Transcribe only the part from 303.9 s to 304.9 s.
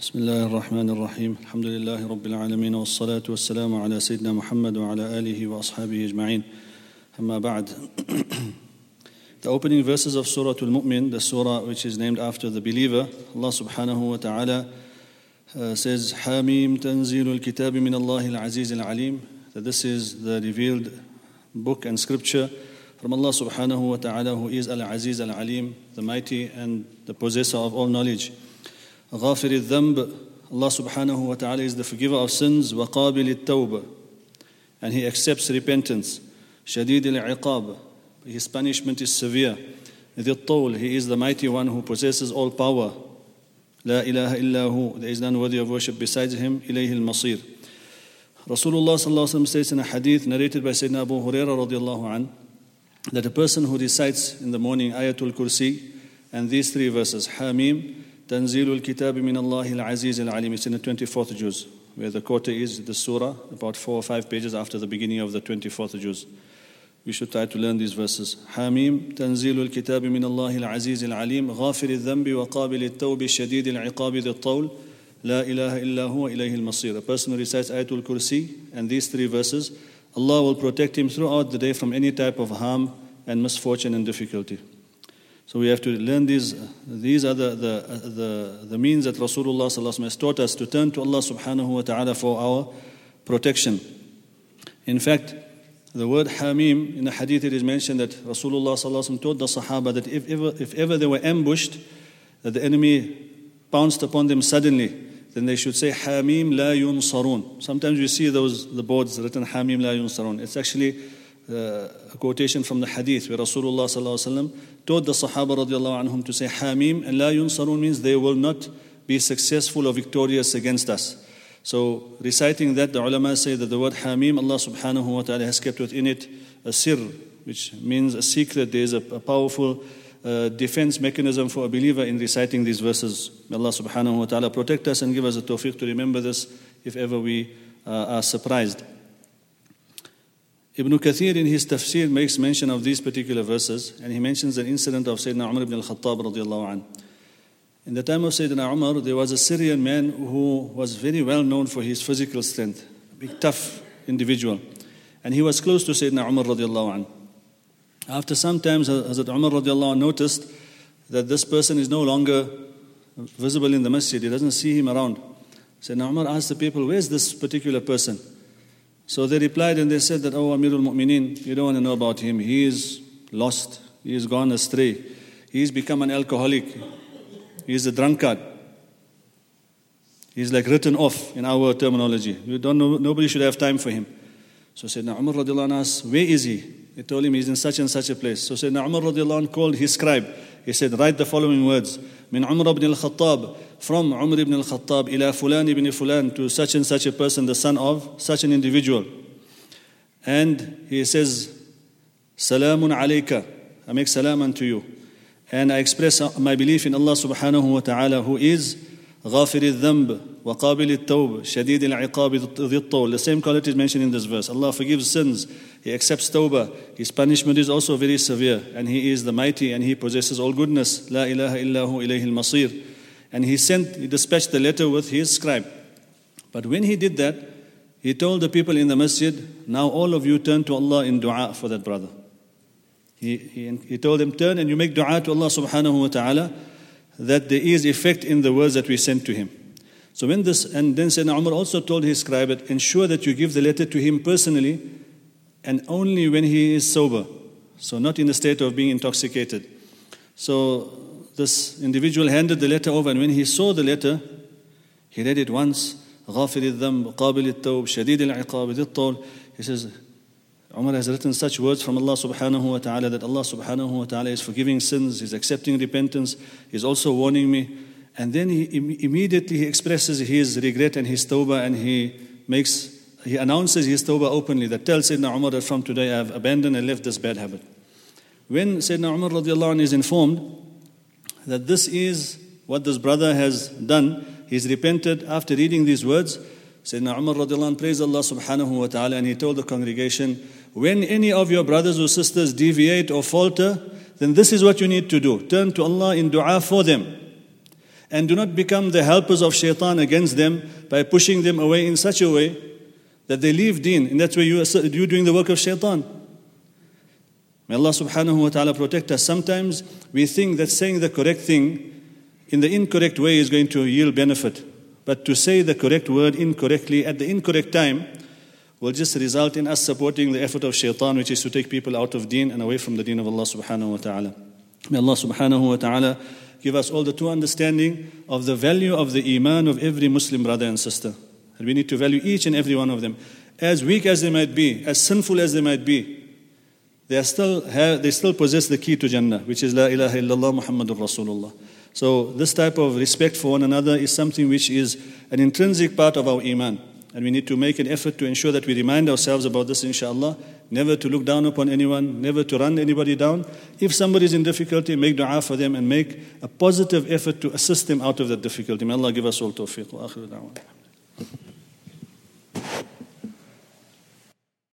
And that's where you are